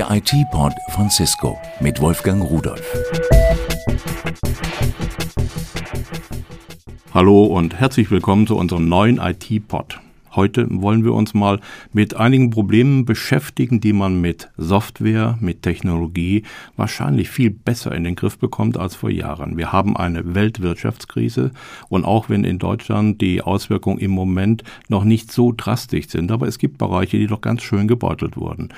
Der 0.00 0.10
IT-Pod 0.12 0.72
von 0.92 1.10
Cisco 1.10 1.60
mit 1.78 2.00
Wolfgang 2.00 2.42
Rudolf. 2.42 2.82
Hallo 7.12 7.44
und 7.44 7.78
herzlich 7.78 8.10
willkommen 8.10 8.46
zu 8.46 8.56
unserem 8.56 8.88
neuen 8.88 9.18
IT-Pod. 9.18 10.00
Heute 10.36 10.68
wollen 10.70 11.04
wir 11.04 11.12
uns 11.12 11.34
mal 11.34 11.58
mit 11.92 12.14
einigen 12.14 12.50
Problemen 12.50 13.04
beschäftigen, 13.04 13.80
die 13.80 13.92
man 13.92 14.20
mit 14.20 14.48
Software, 14.56 15.36
mit 15.40 15.62
Technologie 15.62 16.44
wahrscheinlich 16.76 17.28
viel 17.28 17.50
besser 17.50 17.92
in 17.92 18.04
den 18.04 18.14
Griff 18.14 18.38
bekommt 18.38 18.78
als 18.78 18.94
vor 18.94 19.10
Jahren. 19.10 19.58
Wir 19.58 19.72
haben 19.72 19.96
eine 19.96 20.34
Weltwirtschaftskrise 20.34 21.50
und 21.88 22.04
auch 22.04 22.28
wenn 22.28 22.44
in 22.44 22.60
Deutschland 22.60 23.20
die 23.20 23.42
Auswirkungen 23.42 23.98
im 23.98 24.12
Moment 24.12 24.62
noch 24.88 25.02
nicht 25.02 25.32
so 25.32 25.52
drastisch 25.52 26.08
sind, 26.08 26.30
aber 26.30 26.46
es 26.46 26.58
gibt 26.58 26.78
Bereiche, 26.78 27.18
die 27.18 27.26
doch 27.26 27.40
ganz 27.40 27.62
schön 27.62 27.88
gebeutelt 27.88 28.36
wurden. 28.36 28.68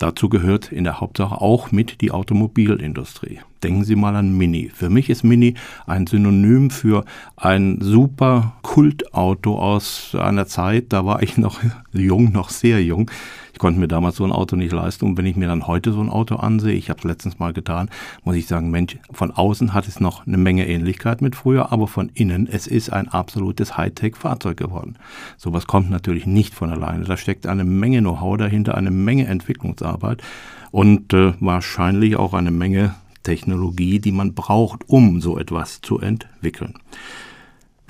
Dazu 0.00 0.30
gehört 0.30 0.72
in 0.72 0.84
der 0.84 0.98
Hauptsache 0.98 1.42
auch 1.42 1.72
mit 1.72 2.00
die 2.00 2.10
Automobilindustrie. 2.10 3.40
Denken 3.62 3.84
Sie 3.84 3.96
mal 3.96 4.16
an 4.16 4.32
Mini. 4.32 4.70
Für 4.74 4.88
mich 4.88 5.10
ist 5.10 5.24
Mini 5.24 5.56
ein 5.86 6.06
Synonym 6.06 6.70
für 6.70 7.04
ein 7.36 7.76
super 7.82 8.54
Kultauto 8.62 9.58
aus 9.58 10.16
einer 10.18 10.46
Zeit, 10.46 10.86
da 10.94 11.04
war 11.04 11.22
ich 11.22 11.36
noch 11.36 11.60
jung, 11.92 12.32
noch 12.32 12.48
sehr 12.48 12.82
jung 12.82 13.10
konnte 13.58 13.80
mir 13.80 13.88
damals 13.88 14.16
so 14.16 14.24
ein 14.24 14.32
Auto 14.32 14.56
nicht 14.56 14.72
leisten. 14.72 15.06
Und 15.06 15.18
wenn 15.18 15.26
ich 15.26 15.36
mir 15.36 15.48
dann 15.48 15.66
heute 15.66 15.92
so 15.92 16.00
ein 16.00 16.10
Auto 16.10 16.36
ansehe, 16.36 16.74
ich 16.74 16.90
habe 16.90 16.98
es 16.98 17.04
letztens 17.04 17.38
mal 17.38 17.52
getan, 17.52 17.90
muss 18.24 18.36
ich 18.36 18.46
sagen, 18.46 18.70
Mensch, 18.70 18.98
von 19.12 19.30
außen 19.30 19.74
hat 19.74 19.88
es 19.88 20.00
noch 20.00 20.26
eine 20.26 20.38
Menge 20.38 20.66
Ähnlichkeit 20.66 21.22
mit 21.22 21.36
früher, 21.36 21.72
aber 21.72 21.86
von 21.86 22.10
innen, 22.14 22.46
es 22.46 22.66
ist 22.66 22.90
ein 22.90 23.08
absolutes 23.08 23.76
Hightech-Fahrzeug 23.76 24.56
geworden. 24.56 24.96
Sowas 25.36 25.66
kommt 25.66 25.90
natürlich 25.90 26.26
nicht 26.26 26.54
von 26.54 26.70
alleine. 26.70 27.04
Da 27.04 27.16
steckt 27.16 27.46
eine 27.46 27.64
Menge 27.64 28.00
Know-how 28.00 28.36
dahinter, 28.36 28.76
eine 28.76 28.90
Menge 28.90 29.26
Entwicklungsarbeit 29.26 30.22
und 30.70 31.12
äh, 31.12 31.32
wahrscheinlich 31.40 32.16
auch 32.16 32.34
eine 32.34 32.50
Menge 32.50 32.94
Technologie, 33.22 33.98
die 33.98 34.12
man 34.12 34.34
braucht, 34.34 34.88
um 34.88 35.20
so 35.20 35.38
etwas 35.38 35.80
zu 35.82 35.98
entwickeln. 35.98 36.74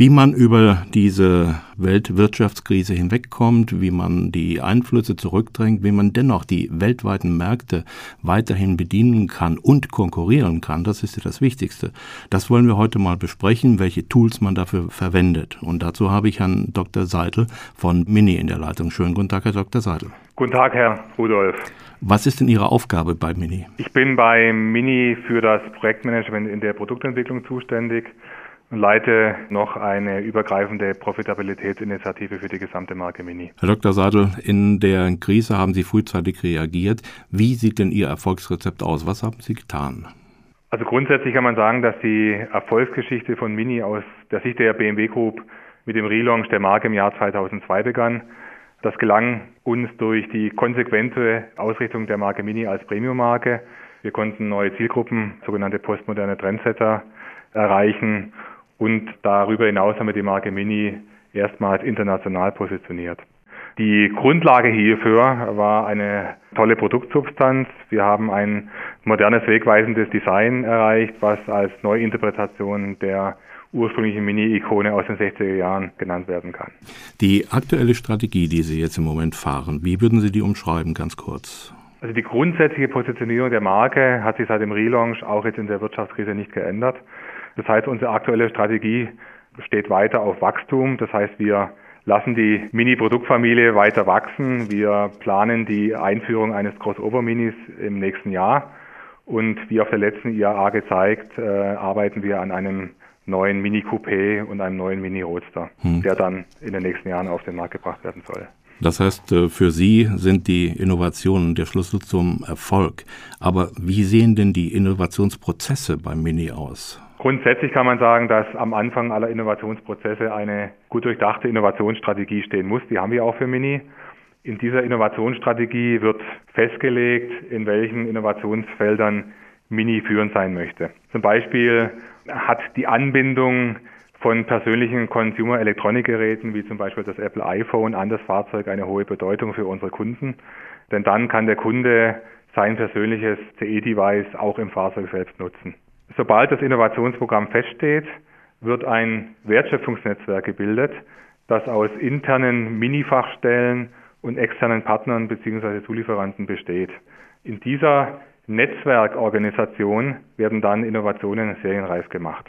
Wie 0.01 0.09
man 0.09 0.33
über 0.33 0.87
diese 0.95 1.61
Weltwirtschaftskrise 1.77 2.95
hinwegkommt, 2.95 3.83
wie 3.83 3.91
man 3.91 4.33
die 4.33 4.63
Einflüsse 4.63 5.15
zurückdrängt, 5.15 5.85
wie 5.85 5.93
man 5.93 6.15
dennoch 6.15 6.47
die 6.47 6.71
weltweiten 6.73 7.37
Märkte 7.37 7.85
weiterhin 8.23 8.79
bedienen 8.79 9.29
kann 9.29 9.59
und 9.59 9.91
konkurrieren 9.91 10.63
kann, 10.63 10.85
das 10.85 11.03
ist 11.03 11.19
ja 11.19 11.23
das 11.23 11.43
Wichtigste. 11.43 11.93
Das 12.31 12.49
wollen 12.49 12.67
wir 12.67 12.79
heute 12.79 12.99
mal 12.99 13.19
besprechen, 13.19 13.79
welche 13.79 14.09
Tools 14.09 14.41
man 14.41 14.55
dafür 14.55 14.89
verwendet. 14.89 15.59
Und 15.61 15.83
dazu 15.83 16.11
habe 16.11 16.31
ich 16.31 16.41
Herrn 16.41 16.69
Dr. 16.73 17.05
Seidel 17.05 17.47
von 17.77 18.07
Mini 18.09 18.37
in 18.37 18.47
der 18.47 18.57
Leitung. 18.57 18.91
Schönen 18.91 19.13
guten 19.13 19.29
Tag, 19.29 19.45
Herr 19.45 19.53
Dr. 19.53 19.83
Seidel. 19.83 20.09
Guten 20.35 20.53
Tag, 20.53 20.73
Herr 20.73 21.05
Rudolf. 21.19 21.57
Was 22.01 22.27
ist 22.27 22.41
denn 22.41 22.49
Ihre 22.49 22.73
Aufgabe 22.73 23.15
bei 23.15 23.35
Mini? 23.35 23.67
Ich 23.77 23.93
bin 23.93 24.17
bei 24.17 24.51
Mini 24.55 25.19
für 25.27 25.43
das 25.43 25.61
Projektmanagement 25.79 26.49
in 26.49 26.61
der 26.61 26.73
Produktentwicklung 26.73 27.45
zuständig 27.45 28.07
leite 28.71 29.37
noch 29.49 29.77
eine 29.77 30.21
übergreifende 30.21 30.95
Profitabilitätsinitiative 30.95 32.39
für 32.39 32.49
die 32.49 32.59
gesamte 32.59 32.95
Marke 32.95 33.23
Mini. 33.23 33.53
Herr 33.59 33.69
Dr. 33.69 33.93
Sadel, 33.93 34.31
in 34.43 34.79
der 34.79 35.11
Krise 35.21 35.59
haben 35.59 35.75
Sie 35.75 35.83
frühzeitig 35.83 36.43
reagiert. 36.43 37.03
Wie 37.31 37.55
sieht 37.55 37.79
denn 37.79 37.91
Ihr 37.91 38.09
Erfolgsrezept 38.09 38.83
aus? 38.83 39.07
Was 39.07 39.23
haben 39.23 39.41
Sie 39.41 39.55
getan? 39.55 40.07
Also 40.71 40.85
grundsätzlich 40.85 41.35
kann 41.35 41.43
man 41.43 41.57
sagen, 41.57 41.83
dass 41.83 41.97
die 42.01 42.33
Erfolgsgeschichte 42.53 43.37
von 43.37 43.55
Mini 43.55 43.83
aus 43.83 44.05
der 44.31 44.41
Sicht 44.41 44.61
der 44.61 44.73
BMW 44.73 45.09
Group 45.09 45.43
mit 45.85 45.97
dem 45.97 46.07
Relaunch 46.07 46.49
der 46.49 46.61
Marke 46.61 46.87
im 46.87 46.95
Jahr 46.95 47.13
2002 47.19 47.83
begann. 47.83 48.23
Das 48.83 48.97
gelang 48.99 49.43
uns 49.65 49.91
durch 49.99 50.29
die 50.29 50.51
konsequente 50.51 51.45
Ausrichtung 51.57 52.07
der 52.07 52.19
Marke 52.19 52.45
Mini 52.45 52.67
als 52.67 52.85
Premium-Marke. 52.87 53.61
Wir 54.03 54.13
konnten 54.13 54.49
neue 54.49 54.75
Zielgruppen, 54.77 55.35
sogenannte 55.45 55.81
postmoderne 55.81 56.39
Trendsetter, 56.39 57.03
erreichen 57.53 58.33
und 58.81 59.13
darüber 59.23 59.67
hinaus 59.67 59.97
haben 59.97 60.07
wir 60.07 60.15
die 60.15 60.23
Marke 60.23 60.51
Mini 60.51 60.99
erstmals 61.35 61.85
international 61.85 62.51
positioniert. 62.53 63.21
Die 63.79 64.11
Grundlage 64.17 64.69
hierfür 64.69 65.53
war 65.57 65.87
eine 65.87 66.37
tolle 66.57 66.77
Produktsubstanz. 66.77 67.69
Wir 67.91 68.03
haben 68.03 68.31
ein 68.31 68.71
modernes, 69.05 69.47
wegweisendes 69.47 70.09
Design 70.11 70.65
erreicht, 70.65 71.15
was 71.21 71.39
als 71.47 71.71
Neuinterpretation 71.83 72.99
der 72.99 73.37
ursprünglichen 73.73 74.25
Mini-Ikone 74.25 74.93
aus 74.93 75.07
den 75.07 75.17
60er 75.17 75.57
Jahren 75.57 75.93
genannt 75.99 76.27
werden 76.27 76.53
kann. 76.53 76.73
Die 77.21 77.47
aktuelle 77.51 77.95
Strategie, 77.95 78.49
die 78.49 78.63
Sie 78.63 78.81
jetzt 78.81 78.97
im 78.99 79.05
Moment 79.05 79.35
fahren, 79.35 79.81
wie 79.83 80.01
würden 80.01 80.21
Sie 80.21 80.33
die 80.33 80.43
umschreiben, 80.43 80.95
ganz 80.95 81.17
kurz? 81.17 81.73
Also 82.01 82.15
die 82.15 82.23
grundsätzliche 82.23 82.89
Positionierung 82.89 83.51
der 83.51 83.61
Marke 83.61 84.25
hat 84.25 84.39
sich 84.39 84.49
seit 84.49 84.63
dem 84.63 84.73
Relaunch 84.73 85.23
auch 85.23 85.45
jetzt 85.45 85.59
in 85.59 85.67
der 85.67 85.83
Wirtschaftskrise 85.83 86.35
nicht 86.35 86.51
geändert. 86.53 86.97
Das 87.57 87.67
heißt, 87.67 87.89
unsere 87.89 88.11
aktuelle 88.11 88.49
Strategie 88.49 89.09
steht 89.67 89.91
weiter 89.91 90.21
auf 90.21 90.41
Wachstum. 90.41 90.97
Das 90.97 91.13
heißt, 91.13 91.39
wir 91.39 91.71
lassen 92.05 92.35
die 92.35 92.69
Mini-Produktfamilie 92.73 93.75
weiter 93.75 94.07
wachsen. 94.07 94.71
Wir 94.71 95.11
planen 95.21 95.67
die 95.67 95.95
Einführung 95.95 96.55
eines 96.55 96.79
Crossover-Minis 96.79 97.55
im 97.81 97.99
nächsten 97.99 98.31
Jahr. 98.31 98.71
Und 99.27 99.59
wie 99.71 99.81
auf 99.81 99.89
der 99.91 99.99
letzten 99.99 100.35
IAA 100.35 100.71
gezeigt, 100.71 101.39
äh, 101.39 101.43
arbeiten 101.43 102.23
wir 102.23 102.41
an 102.41 102.51
einem 102.51 102.91
neuen 103.27 103.63
Mini-Coupé 103.63 104.43
und 104.43 104.61
einem 104.61 104.77
neuen 104.77 105.01
Mini-Roadster, 105.01 105.71
hm. 105.83 106.03
der 106.03 106.17
dann 106.17 106.47
in 106.61 106.73
den 106.73 106.83
nächsten 106.83 107.09
Jahren 107.09 107.29
auf 107.29 107.43
den 107.45 107.55
Markt 107.55 107.73
gebracht 107.73 108.03
werden 108.03 108.23
soll. 108.27 108.49
Das 108.83 108.99
heißt, 108.99 109.33
äh, 109.33 109.49
für 109.49 109.71
Sie 109.71 110.09
sind 110.17 110.49
die 110.49 110.69
Innovationen 110.69 111.55
der 111.55 111.67
Schlüssel 111.67 112.01
zum 112.01 112.45
Erfolg. 112.47 113.05
Aber 113.39 113.69
wie 113.81 114.05
sehen 114.05 114.35
denn 114.37 114.53
die 114.53 114.75
Innovationsprozesse 114.75 115.99
beim 115.99 116.23
Mini 116.23 116.51
aus? 116.51 117.01
Grundsätzlich 117.19 117.73
kann 117.73 117.85
man 117.85 117.99
sagen, 117.99 118.29
dass 118.29 118.47
am 118.57 118.73
Anfang 118.73 119.13
aller 119.13 119.29
Innovationsprozesse 119.29 120.33
eine 120.33 120.71
gut 120.89 121.05
durchdachte 121.05 121.49
Innovationsstrategie 121.49 122.43
stehen 122.43 122.67
muss. 122.67 122.81
Die 122.89 122.99
haben 122.99 123.13
wir 123.13 123.25
auch 123.25 123.37
für 123.37 123.47
Mini. 123.47 123.83
In 124.43 124.57
dieser 124.57 124.83
Innovationsstrategie 124.83 126.01
wird 126.01 126.23
festgelegt, 126.55 127.31
in 127.51 127.67
welchen 127.67 128.09
Innovationsfeldern 128.09 129.25
Mini 129.69 130.01
führend 130.01 130.33
sein 130.33 130.55
möchte. 130.55 130.91
Zum 131.13 131.21
Beispiel 131.21 131.91
hat 132.27 132.61
die 132.77 132.87
Anbindung 132.87 133.77
von 134.21 134.45
persönlichen 134.45 135.09
Consumer-Elektronikgeräten 135.09 136.55
wie 136.55 136.67
zum 136.67 136.77
Beispiel 136.77 137.05
das 137.05 137.19
Apple 137.19 137.45
iPhone 137.45 137.95
an 137.95 138.11
das 138.11 138.21
Fahrzeug 138.23 138.69
eine 138.69 138.87
hohe 138.87 139.05
Bedeutung 139.05 139.55
für 139.55 139.67
unsere 139.67 139.91
Kunden. 139.91 140.37
Denn 140.93 141.03
dann 141.03 141.29
kann 141.29 141.47
der 141.47 141.57
Kunde 141.57 142.21
sein 142.55 142.77
persönliches 142.77 143.39
CE-Device 143.59 144.35
auch 144.37 144.59
im 144.59 144.71
Fahrzeug 144.71 145.09
selbst 145.11 145.39
nutzen. 145.39 145.75
Sobald 146.17 146.51
das 146.51 146.61
Innovationsprogramm 146.61 147.49
feststeht, 147.49 148.05
wird 148.61 148.85
ein 148.85 149.37
Wertschöpfungsnetzwerk 149.45 150.45
gebildet, 150.45 150.93
das 151.47 151.67
aus 151.67 151.91
internen 151.99 152.79
Mini-Fachstellen 152.79 153.89
und 154.21 154.37
externen 154.37 154.83
Partnern 154.83 155.29
bzw. 155.29 155.83
Zulieferanten 155.85 156.47
besteht. 156.47 156.91
In 157.43 157.59
dieser 157.61 158.21
Netzwerkorganisation 158.47 160.17
werden 160.37 160.61
dann 160.61 160.85
Innovationen 160.85 161.57
serienreif 161.63 162.09
gemacht. 162.11 162.47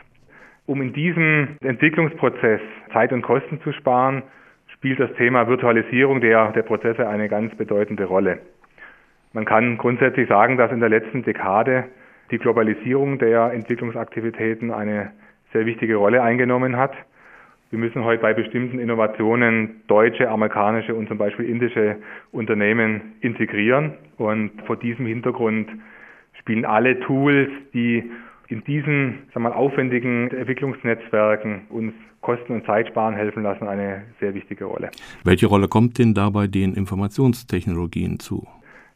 Um 0.72 0.82
in 0.82 0.94
diesem 0.94 1.58
Entwicklungsprozess 1.62 2.62
Zeit 2.94 3.12
und 3.12 3.24
Kosten 3.24 3.60
zu 3.60 3.74
sparen, 3.74 4.24
spielt 4.68 5.02
das 5.02 5.12
Thema 5.16 5.46
Virtualisierung 5.50 6.22
der, 6.22 6.54
der 6.54 6.62
Prozesse 6.62 7.10
eine 7.10 7.28
ganz 7.28 7.54
bedeutende 7.56 8.06
Rolle. 8.06 8.40
Man 9.34 9.44
kann 9.44 9.78
grundsätzlich 9.78 10.30
sagen, 10.30 10.56
dass 10.56 10.72
in 10.72 10.80
der 10.80 10.88
letzten 10.88 11.24
Dekade 11.24 11.90
die 12.32 12.38
Globalisierung 12.38 13.20
der 13.20 13.52
Entwicklungsaktivitäten 13.52 14.72
eine 14.72 15.12
sehr 15.52 15.66
wichtige 15.66 15.98
Rolle 15.98 16.24
eingenommen 16.24 16.78
hat. 16.78 16.94
Wir 17.70 17.78
müssen 17.78 18.06
heute 18.06 18.22
bei 18.22 18.34
bestimmten 18.34 18.80
Innovationen 18.80 19.82
deutsche, 19.88 20.30
amerikanische 20.30 20.96
und 20.96 21.10
zum 21.10 21.18
Beispiel 21.18 21.50
indische 21.50 21.98
Unternehmen 22.32 23.16
integrieren. 23.20 23.96
Und 24.16 24.52
vor 24.68 24.78
diesem 24.78 25.06
Hintergrund 25.06 25.70
spielen 26.40 26.64
alle 26.64 26.98
Tools, 27.02 27.50
die 27.74 28.10
in 28.52 28.64
diesen 28.66 29.20
sagen 29.34 29.46
wir, 29.46 29.56
aufwendigen 29.56 30.30
Entwicklungsnetzwerken 30.32 31.62
uns 31.70 31.94
Kosten 32.22 32.54
und 32.54 32.66
Zeit 32.66 32.88
sparen 32.88 33.16
helfen 33.16 33.44
lassen, 33.44 33.68
eine 33.68 34.04
sehr 34.20 34.34
wichtige 34.36 34.66
Rolle. 34.66 34.92
Welche 35.24 35.48
Rolle 35.48 35.68
kommt 35.68 35.98
denn 35.98 36.14
dabei 36.14 36.48
den 36.48 36.74
Informationstechnologien 36.74 38.20
zu? 38.20 38.46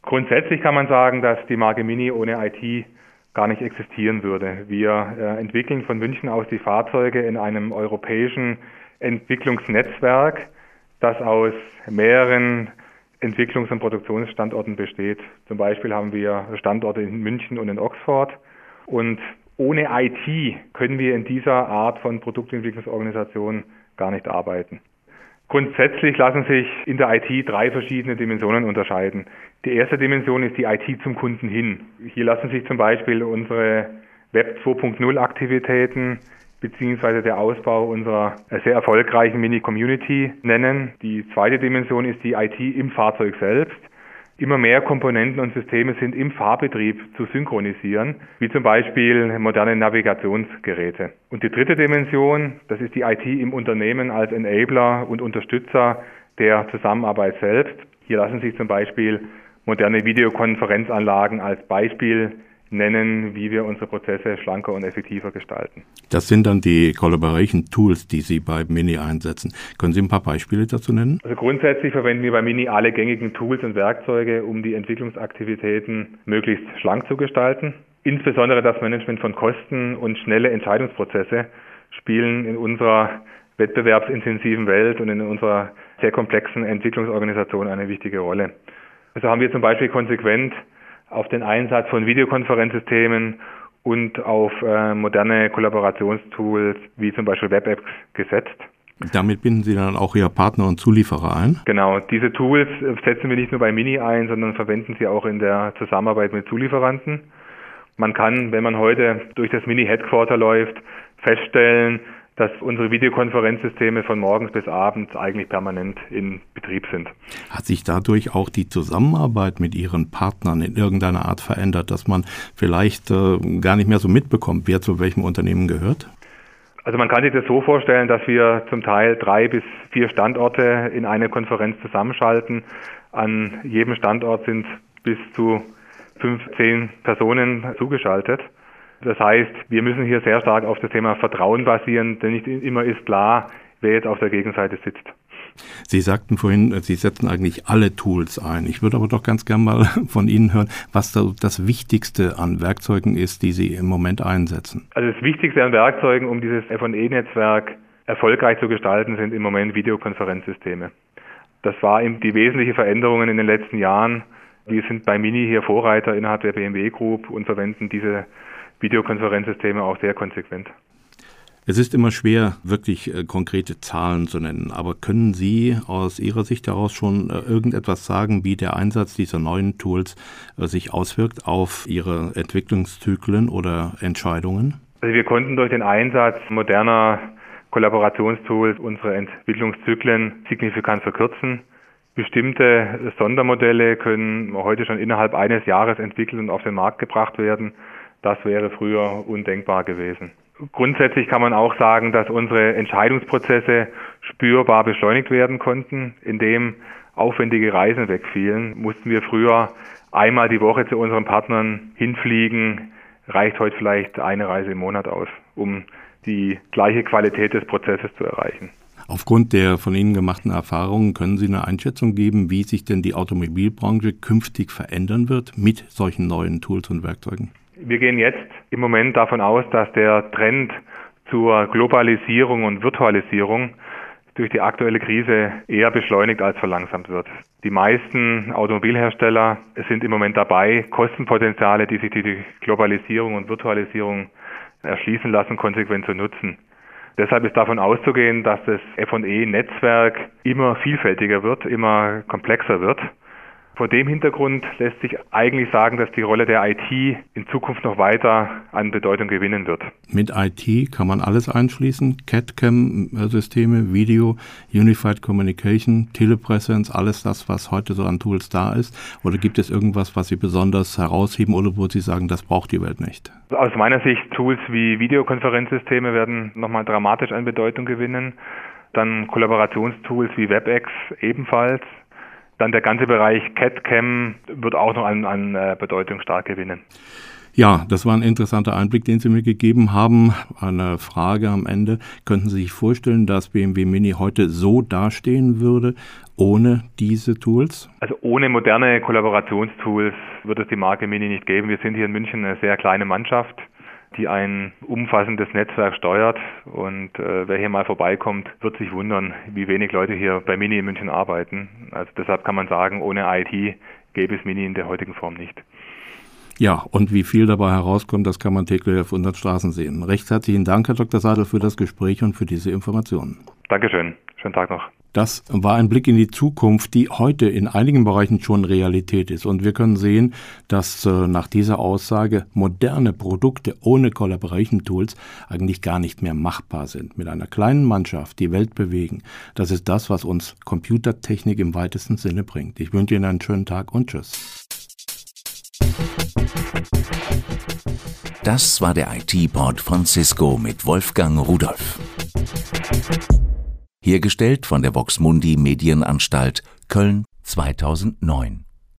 Grundsätzlich 0.03 0.61
kann 0.61 0.75
man 0.75 0.87
sagen, 0.87 1.21
dass 1.23 1.39
die 1.47 1.57
Marke 1.57 1.83
Mini 1.83 2.11
ohne 2.11 2.37
IT 2.45 2.85
gar 3.33 3.47
nicht 3.47 3.61
existieren 3.61 4.21
würde. 4.21 4.65
Wir 4.67 5.15
äh, 5.17 5.39
entwickeln 5.39 5.83
von 5.83 5.97
München 5.97 6.29
aus 6.29 6.45
die 6.51 6.59
Fahrzeuge 6.59 7.21
in 7.21 7.35
einem 7.35 7.71
europäischen 7.71 8.57
Entwicklungsnetzwerk, 8.99 10.47
das 10.99 11.19
aus 11.21 11.53
mehreren 11.89 12.69
Entwicklungs- 13.21 13.71
und 13.71 13.79
Produktionsstandorten 13.79 14.75
besteht. 14.75 15.19
Zum 15.47 15.57
Beispiel 15.57 15.93
haben 15.93 16.13
wir 16.13 16.45
Standorte 16.59 17.01
in 17.01 17.21
München 17.23 17.57
und 17.57 17.69
in 17.69 17.79
Oxford. 17.79 18.31
Und 18.85 19.19
ohne 19.57 19.87
IT 19.89 20.57
können 20.73 20.99
wir 20.99 21.15
in 21.15 21.25
dieser 21.25 21.67
Art 21.67 21.99
von 21.99 22.19
Produktentwicklungsorganisation 22.19 23.63
gar 23.97 24.11
nicht 24.11 24.27
arbeiten. 24.27 24.81
Grundsätzlich 25.47 26.17
lassen 26.17 26.43
sich 26.45 26.67
in 26.85 26.97
der 26.97 27.13
IT 27.13 27.47
drei 27.47 27.69
verschiedene 27.69 28.15
Dimensionen 28.15 28.63
unterscheiden. 28.63 29.25
Die 29.63 29.73
erste 29.75 29.97
Dimension 29.97 30.43
ist 30.43 30.57
die 30.57 30.63
IT 30.63 31.01
zum 31.03 31.15
Kunden 31.15 31.47
hin. 31.47 31.81
Hier 32.13 32.25
lassen 32.25 32.49
sich 32.49 32.65
zum 32.65 32.77
Beispiel 32.77 33.21
unsere 33.23 33.89
Web 34.31 34.59
2.0 34.63 35.17
Aktivitäten 35.17 36.19
beziehungsweise 36.61 37.21
der 37.21 37.37
Ausbau 37.37 37.85
unserer 37.85 38.37
sehr 38.63 38.73
erfolgreichen 38.73 39.39
Mini-Community 39.39 40.33
nennen. 40.41 40.93
Die 41.01 41.23
zweite 41.33 41.59
Dimension 41.59 42.05
ist 42.05 42.23
die 42.23 42.33
IT 42.33 42.59
im 42.59 42.89
Fahrzeug 42.89 43.35
selbst. 43.39 43.77
Immer 44.37 44.57
mehr 44.57 44.81
Komponenten 44.81 45.39
und 45.39 45.53
Systeme 45.53 45.95
sind 46.01 46.13
im 46.13 46.31
Fahrbetrieb 46.31 46.99
zu 47.15 47.25
synchronisieren, 47.27 48.15
wie 48.39 48.49
zum 48.49 48.63
Beispiel 48.63 49.39
moderne 49.39 49.77
Navigationsgeräte. 49.77 51.13
Und 51.29 51.41
die 51.41 51.49
dritte 51.49 51.77
Dimension, 51.77 52.59
das 52.67 52.81
ist 52.81 52.93
die 52.95 53.01
IT 53.01 53.25
im 53.25 53.53
Unternehmen 53.53 54.11
als 54.11 54.33
Enabler 54.33 55.07
und 55.07 55.21
Unterstützer 55.21 56.03
der 56.37 56.67
Zusammenarbeit 56.71 57.35
selbst. 57.39 57.75
Hier 58.07 58.17
lassen 58.17 58.41
sich 58.41 58.57
zum 58.57 58.67
Beispiel 58.67 59.21
moderne 59.65 60.03
Videokonferenzanlagen 60.03 61.39
als 61.39 61.65
Beispiel 61.67 62.33
nennen, 62.77 63.35
wie 63.35 63.51
wir 63.51 63.65
unsere 63.65 63.87
Prozesse 63.87 64.37
schlanker 64.37 64.73
und 64.73 64.83
effektiver 64.83 65.31
gestalten. 65.31 65.83
Das 66.09 66.27
sind 66.27 66.45
dann 66.45 66.61
die 66.61 66.93
Collaboration 66.93 67.65
Tools, 67.71 68.07
die 68.07 68.21
Sie 68.21 68.39
bei 68.39 68.63
Mini 68.67 68.97
einsetzen. 68.97 69.53
Können 69.77 69.93
Sie 69.93 70.01
ein 70.01 70.07
paar 70.07 70.23
Beispiele 70.23 70.67
dazu 70.67 70.93
nennen? 70.93 71.19
Also 71.23 71.35
grundsätzlich 71.35 71.93
verwenden 71.93 72.23
wir 72.23 72.31
bei 72.31 72.41
Mini 72.41 72.67
alle 72.67 72.91
gängigen 72.91 73.33
Tools 73.33 73.63
und 73.63 73.75
Werkzeuge, 73.75 74.43
um 74.43 74.63
die 74.63 74.73
Entwicklungsaktivitäten 74.73 76.19
möglichst 76.25 76.65
schlank 76.79 77.07
zu 77.07 77.17
gestalten. 77.17 77.73
Insbesondere 78.03 78.61
das 78.61 78.79
Management 78.81 79.19
von 79.19 79.33
Kosten 79.33 79.95
und 79.95 80.17
schnelle 80.19 80.51
Entscheidungsprozesse 80.51 81.47
spielen 81.89 82.45
in 82.45 82.57
unserer 82.57 83.21
wettbewerbsintensiven 83.57 84.67
Welt 84.67 84.99
und 84.99 85.09
in 85.09 85.21
unserer 85.21 85.71
sehr 86.01 86.11
komplexen 86.11 86.63
Entwicklungsorganisation 86.63 87.67
eine 87.67 87.87
wichtige 87.87 88.19
Rolle. 88.19 88.53
Also 89.13 89.29
haben 89.29 89.41
wir 89.41 89.51
zum 89.51 89.61
Beispiel 89.61 89.87
konsequent 89.87 90.53
auf 91.09 91.27
den 91.29 91.43
Einsatz 91.43 91.89
von 91.89 92.05
Videokonferenzsystemen 92.05 93.39
und 93.83 94.19
auf 94.23 94.51
äh, 94.61 94.93
moderne 94.95 95.49
Kollaborationstools 95.49 96.77
wie 96.97 97.13
zum 97.13 97.25
Beispiel 97.25 97.51
Web-Apps 97.51 97.83
gesetzt. 98.13 98.57
Damit 99.11 99.41
binden 99.41 99.63
Sie 99.63 99.75
dann 99.75 99.97
auch 99.97 100.15
Ihre 100.15 100.29
Partner 100.29 100.67
und 100.67 100.79
Zulieferer 100.79 101.35
ein? 101.35 101.59
Genau, 101.65 101.99
diese 101.99 102.31
Tools 102.31 102.69
setzen 103.03 103.29
wir 103.29 103.35
nicht 103.35 103.51
nur 103.51 103.59
bei 103.59 103.71
Mini 103.71 103.99
ein, 103.99 104.29
sondern 104.29 104.53
verwenden 104.53 104.95
sie 104.97 105.05
auch 105.05 105.25
in 105.25 105.39
der 105.39 105.73
Zusammenarbeit 105.77 106.31
mit 106.31 106.47
Zulieferanten. 106.47 107.21
Man 107.97 108.13
kann, 108.13 108.53
wenn 108.53 108.63
man 108.63 108.77
heute 108.77 109.21
durch 109.35 109.51
das 109.51 109.65
Mini 109.65 109.85
Headquarter 109.85 110.37
läuft, 110.37 110.75
feststellen, 111.17 111.99
dass 112.35 112.51
unsere 112.59 112.91
Videokonferenzsysteme 112.91 114.03
von 114.03 114.19
morgens 114.19 114.51
bis 114.51 114.67
abends 114.67 115.15
eigentlich 115.15 115.47
permanent 115.47 115.97
in 116.09 116.41
Betrieb 116.53 116.85
sind. 116.91 117.09
Hat 117.49 117.65
sich 117.65 117.83
dadurch 117.83 118.35
auch 118.35 118.49
die 118.49 118.67
Zusammenarbeit 118.67 119.59
mit 119.59 119.73
Ihren 119.73 120.11
Partnern 120.11 120.61
in 120.61 120.75
irgendeiner 120.75 121.25
Art 121.25 121.39
verändert, 121.39 121.91
dass 121.91 122.07
man 122.07 122.25
vielleicht 122.55 123.09
äh, 123.09 123.37
gar 123.61 123.77
nicht 123.77 123.87
mehr 123.87 123.99
so 123.99 124.09
mitbekommt, 124.09 124.67
wer 124.67 124.81
zu 124.81 124.99
welchem 124.99 125.23
Unternehmen 125.23 125.67
gehört? 125.67 126.09
Also 126.83 126.99
man 126.99 127.07
kann 127.07 127.23
sich 127.23 127.33
das 127.33 127.45
so 127.47 127.61
vorstellen, 127.61 128.07
dass 128.07 128.21
wir 128.27 128.63
zum 128.69 128.83
Teil 128.83 129.15
drei 129.15 129.47
bis 129.47 129.63
vier 129.91 130.09
Standorte 130.09 130.91
in 130.93 131.05
eine 131.05 131.29
Konferenz 131.29 131.77
zusammenschalten. 131.81 132.63
An 133.11 133.59
jedem 133.63 133.95
Standort 133.95 134.45
sind 134.45 134.67
bis 135.03 135.17
zu 135.33 135.63
15 136.19 136.89
Personen 137.03 137.65
zugeschaltet. 137.77 138.41
Das 139.01 139.19
heißt, 139.19 139.51
wir 139.69 139.81
müssen 139.81 140.05
hier 140.05 140.21
sehr 140.21 140.41
stark 140.41 140.63
auf 140.63 140.79
das 140.79 140.91
Thema 140.91 141.15
Vertrauen 141.15 141.65
basieren, 141.65 142.19
denn 142.19 142.33
nicht 142.33 142.47
immer 142.47 142.83
ist 142.83 143.05
klar, 143.05 143.51
wer 143.81 143.93
jetzt 143.93 144.07
auf 144.07 144.19
der 144.19 144.29
Gegenseite 144.29 144.77
sitzt. 144.83 145.03
Sie 145.87 146.01
sagten 146.01 146.37
vorhin, 146.37 146.71
Sie 146.81 146.95
setzen 146.95 147.29
eigentlich 147.29 147.67
alle 147.67 147.95
Tools 147.95 148.39
ein. 148.39 148.65
Ich 148.65 148.81
würde 148.81 148.97
aber 148.97 149.07
doch 149.07 149.23
ganz 149.23 149.45
gern 149.45 149.63
mal 149.63 149.85
von 150.07 150.27
Ihnen 150.27 150.53
hören, 150.53 150.69
was 150.91 151.13
da 151.13 151.21
das 151.39 151.67
Wichtigste 151.67 152.37
an 152.37 152.61
Werkzeugen 152.61 153.15
ist, 153.15 153.41
die 153.41 153.51
Sie 153.51 153.73
im 153.73 153.85
Moment 153.85 154.21
einsetzen. 154.21 154.87
Also 154.93 155.11
das 155.11 155.21
Wichtigste 155.21 155.63
an 155.63 155.71
Werkzeugen, 155.71 156.27
um 156.27 156.41
dieses 156.41 156.69
F&E-Netzwerk 156.69 157.77
erfolgreich 158.05 158.59
zu 158.59 158.67
gestalten, 158.67 159.15
sind 159.17 159.33
im 159.33 159.41
Moment 159.41 159.75
Videokonferenzsysteme. 159.75 160.91
Das 161.63 161.75
war 161.81 162.03
eben 162.03 162.19
die 162.19 162.33
wesentliche 162.33 162.73
Veränderung 162.73 163.23
in 163.23 163.37
den 163.37 163.45
letzten 163.45 163.77
Jahren. 163.77 164.23
Wir 164.67 164.83
sind 164.87 165.05
bei 165.05 165.17
Mini 165.17 165.47
hier 165.47 165.61
Vorreiter 165.61 166.15
innerhalb 166.15 166.41
der 166.41 166.53
BMW 166.53 166.89
Group 166.89 167.29
und 167.29 167.45
verwenden 167.45 167.89
diese 167.89 168.25
Videokonferenzsysteme 168.79 169.81
auch 169.81 169.99
sehr 169.99 170.13
konsequent. 170.13 170.69
Es 171.67 171.79
ist 171.79 171.95
immer 171.95 172.11
schwer, 172.11 172.57
wirklich 172.63 173.11
äh, 173.11 173.23
konkrete 173.23 173.79
Zahlen 173.81 174.27
zu 174.27 174.39
nennen, 174.39 174.71
aber 174.71 174.93
können 174.93 175.33
Sie 175.33 175.75
aus 175.87 176.19
Ihrer 176.19 176.43
Sicht 176.43 176.67
heraus 176.67 176.93
schon 176.93 177.31
äh, 177.31 177.39
irgendetwas 177.39 178.05
sagen, 178.05 178.43
wie 178.43 178.55
der 178.55 178.75
Einsatz 178.75 179.15
dieser 179.15 179.39
neuen 179.39 179.79
Tools 179.79 180.15
äh, 180.59 180.67
sich 180.67 180.93
auswirkt 180.93 181.47
auf 181.47 181.85
Ihre 181.87 182.33
Entwicklungszyklen 182.35 183.49
oder 183.49 183.93
Entscheidungen? 183.99 184.75
Also 185.01 185.15
wir 185.15 185.23
konnten 185.23 185.55
durch 185.55 185.71
den 185.71 185.81
Einsatz 185.81 186.37
moderner 186.49 187.19
Kollaborationstools 187.71 188.77
unsere 188.77 189.15
Entwicklungszyklen 189.15 190.45
signifikant 190.47 191.01
verkürzen. 191.01 191.61
Bestimmte 192.13 193.11
Sondermodelle 193.17 193.97
können 193.97 194.53
heute 194.53 194.85
schon 194.85 194.99
innerhalb 194.99 195.33
eines 195.33 195.65
Jahres 195.65 195.97
entwickelt 195.97 196.39
und 196.39 196.51
auf 196.51 196.61
den 196.61 196.75
Markt 196.75 196.99
gebracht 196.99 197.39
werden. 197.39 197.73
Das 198.25 198.43
wäre 198.43 198.71
früher 198.71 199.23
undenkbar 199.27 199.83
gewesen. 199.83 200.31
Grundsätzlich 200.71 201.27
kann 201.27 201.41
man 201.41 201.53
auch 201.53 201.77
sagen, 201.77 202.11
dass 202.11 202.27
unsere 202.27 202.73
Entscheidungsprozesse 202.73 203.87
spürbar 204.21 204.83
beschleunigt 204.83 205.29
werden 205.29 205.59
konnten, 205.59 206.15
indem 206.23 206.73
aufwendige 207.13 207.71
Reisen 207.71 208.07
wegfielen. 208.07 208.81
Mussten 208.81 209.11
wir 209.11 209.21
früher 209.21 209.69
einmal 210.11 210.49
die 210.49 210.59
Woche 210.59 210.87
zu 210.87 210.97
unseren 210.97 211.23
Partnern 211.23 211.91
hinfliegen, 211.97 212.93
reicht 213.27 213.59
heute 213.59 213.77
vielleicht 213.77 214.17
eine 214.17 214.47
Reise 214.47 214.71
im 214.71 214.79
Monat 214.79 215.07
aus, 215.07 215.27
um 215.53 215.83
die 216.25 216.57
gleiche 216.71 217.03
Qualität 217.03 217.53
des 217.53 217.63
Prozesses 217.65 218.09
zu 218.17 218.23
erreichen. 218.25 218.71
Aufgrund 219.07 219.53
der 219.53 219.77
von 219.77 219.93
Ihnen 219.93 220.15
gemachten 220.15 220.49
Erfahrungen 220.49 221.13
können 221.13 221.37
Sie 221.37 221.45
eine 221.45 221.67
Einschätzung 221.67 222.15
geben, 222.15 222.49
wie 222.49 222.63
sich 222.63 222.85
denn 222.85 223.03
die 223.03 223.13
Automobilbranche 223.13 224.13
künftig 224.13 224.71
verändern 224.71 225.29
wird 225.29 225.59
mit 225.59 225.85
solchen 225.89 226.25
neuen 226.25 226.59
Tools 226.59 226.89
und 226.89 227.03
Werkzeugen? 227.03 227.51
Wir 227.77 227.99
gehen 227.99 228.17
jetzt 228.17 228.47
im 228.69 228.79
Moment 228.79 229.17
davon 229.17 229.41
aus, 229.41 229.65
dass 229.71 229.91
der 229.93 230.31
Trend 230.31 230.71
zur 231.29 231.67
Globalisierung 231.67 232.63
und 232.63 232.83
Virtualisierung 232.83 233.73
durch 234.35 234.49
die 234.49 234.61
aktuelle 234.61 234.99
Krise 234.99 235.51
eher 235.67 235.91
beschleunigt 235.91 236.41
als 236.41 236.57
verlangsamt 236.57 237.09
wird. 237.09 237.27
Die 237.63 237.69
meisten 237.69 238.51
Automobilhersteller 238.53 239.57
sind 239.89 240.03
im 240.03 240.11
Moment 240.11 240.37
dabei, 240.37 240.85
Kostenpotenziale, 240.89 241.87
die 241.87 241.97
sich 241.97 242.11
die 242.11 242.43
Globalisierung 242.61 243.35
und 243.35 243.49
Virtualisierung 243.49 244.29
erschließen 244.83 245.31
lassen, 245.31 245.57
konsequent 245.57 246.05
zu 246.05 246.13
nutzen. 246.13 246.57
Deshalb 247.17 247.45
ist 247.45 247.57
davon 247.57 247.79
auszugehen, 247.79 248.43
dass 248.43 248.59
das 248.65 248.81
F&E-Netzwerk 248.97 250.19
immer 250.43 250.75
vielfältiger 250.77 251.43
wird, 251.43 251.65
immer 251.65 252.23
komplexer 252.27 252.81
wird 252.81 252.99
vor 253.75 253.87
dem 253.87 254.07
Hintergrund 254.07 254.65
lässt 254.79 254.99
sich 255.01 255.15
eigentlich 255.31 255.69
sagen, 255.71 255.97
dass 255.97 256.11
die 256.11 256.21
Rolle 256.21 256.45
der 256.45 256.63
IT 256.65 257.17
in 257.33 257.47
Zukunft 257.47 257.83
noch 257.83 257.97
weiter 257.97 258.49
an 258.71 258.91
Bedeutung 258.91 259.27
gewinnen 259.27 259.67
wird. 259.67 259.83
Mit 260.09 260.31
IT 260.35 260.91
kann 260.91 261.07
man 261.07 261.21
alles 261.21 261.49
einschließen, 261.49 262.17
CAD-CAM-Systeme, 262.25 263.93
Video, 263.93 264.37
Unified 264.73 265.21
Communication, 265.21 266.09
Telepräsenz, 266.13 266.89
alles 266.89 267.23
das, 267.23 267.49
was 267.49 267.71
heute 267.71 267.93
so 267.93 268.03
an 268.03 268.19
Tools 268.19 268.49
da 268.49 268.73
ist? 268.73 268.95
Oder 269.23 269.37
gibt 269.37 269.57
es 269.57 269.69
irgendwas, 269.69 270.15
was 270.15 270.29
Sie 270.29 270.37
besonders 270.37 270.97
herausheben 270.97 271.53
oder 271.53 271.75
wo 271.75 271.87
Sie 271.87 271.99
sagen, 271.99 272.27
das 272.27 272.43
braucht 272.43 272.71
die 272.71 272.81
Welt 272.81 273.01
nicht? 273.01 273.31
Aus 273.49 273.75
meiner 273.75 273.99
Sicht, 274.01 274.21
Tools 274.31 274.59
wie 274.69 274.99
Videokonferenzsysteme 274.99 276.13
werden 276.13 276.51
nochmal 276.55 276.85
dramatisch 276.85 277.31
an 277.31 277.45
Bedeutung 277.45 277.85
gewinnen. 277.85 278.33
Dann 278.93 279.27
Kollaborationstools 279.27 280.31
wie 280.37 280.49
WebEx 280.49 280.89
ebenfalls. 281.19 281.81
Dann 282.57 282.71
der 282.71 282.81
ganze 282.81 283.05
Bereich 283.07 283.41
CAD-CAM 283.55 284.35
wird 284.47 284.75
auch 284.75 284.93
noch 284.95 285.05
an, 285.05 285.25
an 285.25 285.55
äh, 285.55 285.75
Bedeutung 285.77 286.21
stark 286.21 286.45
gewinnen. 286.45 286.81
Ja, 287.57 287.85
das 287.87 288.05
war 288.05 288.13
ein 288.13 288.21
interessanter 288.21 288.75
Einblick, 288.75 289.05
den 289.05 289.19
Sie 289.19 289.29
mir 289.29 289.41
gegeben 289.41 289.93
haben. 289.93 290.33
Eine 290.59 290.97
Frage 290.97 291.49
am 291.49 291.65
Ende. 291.65 291.99
Könnten 292.25 292.49
Sie 292.49 292.63
sich 292.63 292.73
vorstellen, 292.73 293.25
dass 293.25 293.49
BMW 293.49 293.85
Mini 293.85 294.11
heute 294.11 294.49
so 294.49 294.81
dastehen 294.81 295.61
würde, 295.61 295.95
ohne 296.35 296.83
diese 296.99 297.39
Tools? 297.39 297.89
Also 298.01 298.17
ohne 298.21 298.49
moderne 298.49 298.99
Kollaborationstools 298.99 300.13
wird 300.43 300.59
es 300.59 300.67
die 300.67 300.75
Marke 300.75 301.07
Mini 301.07 301.29
nicht 301.29 301.45
geben. 301.45 301.69
Wir 301.69 301.77
sind 301.81 301.95
hier 301.95 302.05
in 302.05 302.11
München 302.11 302.43
eine 302.43 302.57
sehr 302.59 302.75
kleine 302.75 303.05
Mannschaft 303.05 303.55
die 304.17 304.27
ein 304.27 304.73
umfassendes 304.85 305.47
Netzwerk 305.53 305.95
steuert. 305.95 306.37
Und 306.65 307.17
äh, 307.19 307.47
wer 307.47 307.57
hier 307.57 307.69
mal 307.69 307.85
vorbeikommt, 307.85 308.49
wird 308.61 308.77
sich 308.77 308.91
wundern, 308.91 309.33
wie 309.47 309.67
wenig 309.67 309.91
Leute 309.91 310.13
hier 310.13 310.41
bei 310.45 310.57
Mini 310.57 310.77
in 310.77 310.85
München 310.85 311.09
arbeiten. 311.09 311.69
Also 311.91 312.11
deshalb 312.17 312.43
kann 312.43 312.55
man 312.55 312.67
sagen, 312.67 313.01
ohne 313.01 313.25
IT 313.39 313.77
gäbe 314.13 314.35
es 314.35 314.45
Mini 314.45 314.65
in 314.65 314.73
der 314.73 314.87
heutigen 314.87 315.13
Form 315.13 315.35
nicht. 315.35 315.61
Ja, 316.57 316.85
und 316.91 317.13
wie 317.13 317.23
viel 317.23 317.47
dabei 317.47 317.71
herauskommt, 317.71 318.25
das 318.25 318.39
kann 318.39 318.53
man 318.53 318.65
täglich 318.65 318.99
auf 319.01 319.11
unseren 319.11 319.35
Straßen 319.35 319.71
sehen. 319.73 320.03
Recht 320.03 320.29
herzlichen 320.31 320.63
Dank, 320.63 320.87
Herr 320.87 320.95
Dr. 320.95 321.19
Sadel, 321.19 321.43
für 321.43 321.59
das 321.59 321.75
Gespräch 321.75 322.23
und 322.23 322.33
für 322.33 322.45
diese 322.45 322.71
Informationen. 322.71 323.39
Dankeschön. 323.67 324.15
Schönen 324.37 324.53
Tag 324.53 324.69
noch. 324.69 324.83
Das 325.15 325.43
war 325.47 325.75
ein 325.75 325.87
Blick 325.87 326.09
in 326.09 326.17
die 326.17 326.27
Zukunft, 326.27 326.93
die 326.93 327.07
heute 327.07 327.47
in 327.47 327.69
einigen 327.69 328.03
Bereichen 328.03 328.41
schon 328.41 328.65
Realität 328.65 329.31
ist. 329.31 329.45
Und 329.45 329.63
wir 329.63 329.71
können 329.71 329.95
sehen, 329.95 330.33
dass 330.67 331.05
äh, 331.05 331.09
nach 331.09 331.47
dieser 331.47 331.79
Aussage 331.79 332.47
moderne 332.51 333.13
Produkte 333.13 333.77
ohne 333.79 334.11
Collaboration 334.11 334.83
Tools 334.83 335.15
eigentlich 335.47 335.81
gar 335.81 335.99
nicht 335.99 336.21
mehr 336.21 336.33
machbar 336.33 336.87
sind. 336.87 337.17
Mit 337.17 337.29
einer 337.29 337.47
kleinen 337.47 337.85
Mannschaft 337.85 338.39
die 338.39 338.51
Welt 338.51 338.75
bewegen. 338.75 339.23
Das 339.53 339.71
ist 339.71 339.87
das, 339.87 340.09
was 340.09 340.25
uns 340.25 340.57
Computertechnik 340.65 341.59
im 341.59 341.73
weitesten 341.75 342.17
Sinne 342.17 342.43
bringt. 342.43 342.81
Ich 342.81 342.91
wünsche 342.91 343.15
Ihnen 343.15 343.23
einen 343.23 343.41
schönen 343.41 343.65
Tag 343.65 343.93
und 343.93 344.09
tschüss. 344.09 344.65
Das 348.43 348.81
war 348.81 348.93
der 348.93 349.15
IT-Port 349.15 349.79
von 349.79 350.05
Cisco 350.05 350.57
mit 350.57 350.85
Wolfgang 350.85 351.39
Rudolf. 351.39 351.99
Hergestellt 354.05 354.67
von 354.67 354.83
der 354.83 354.93
Voxmundi 354.93 355.57
Medienanstalt 355.57 356.61
Köln 356.89 357.25
2009. 357.41 358.64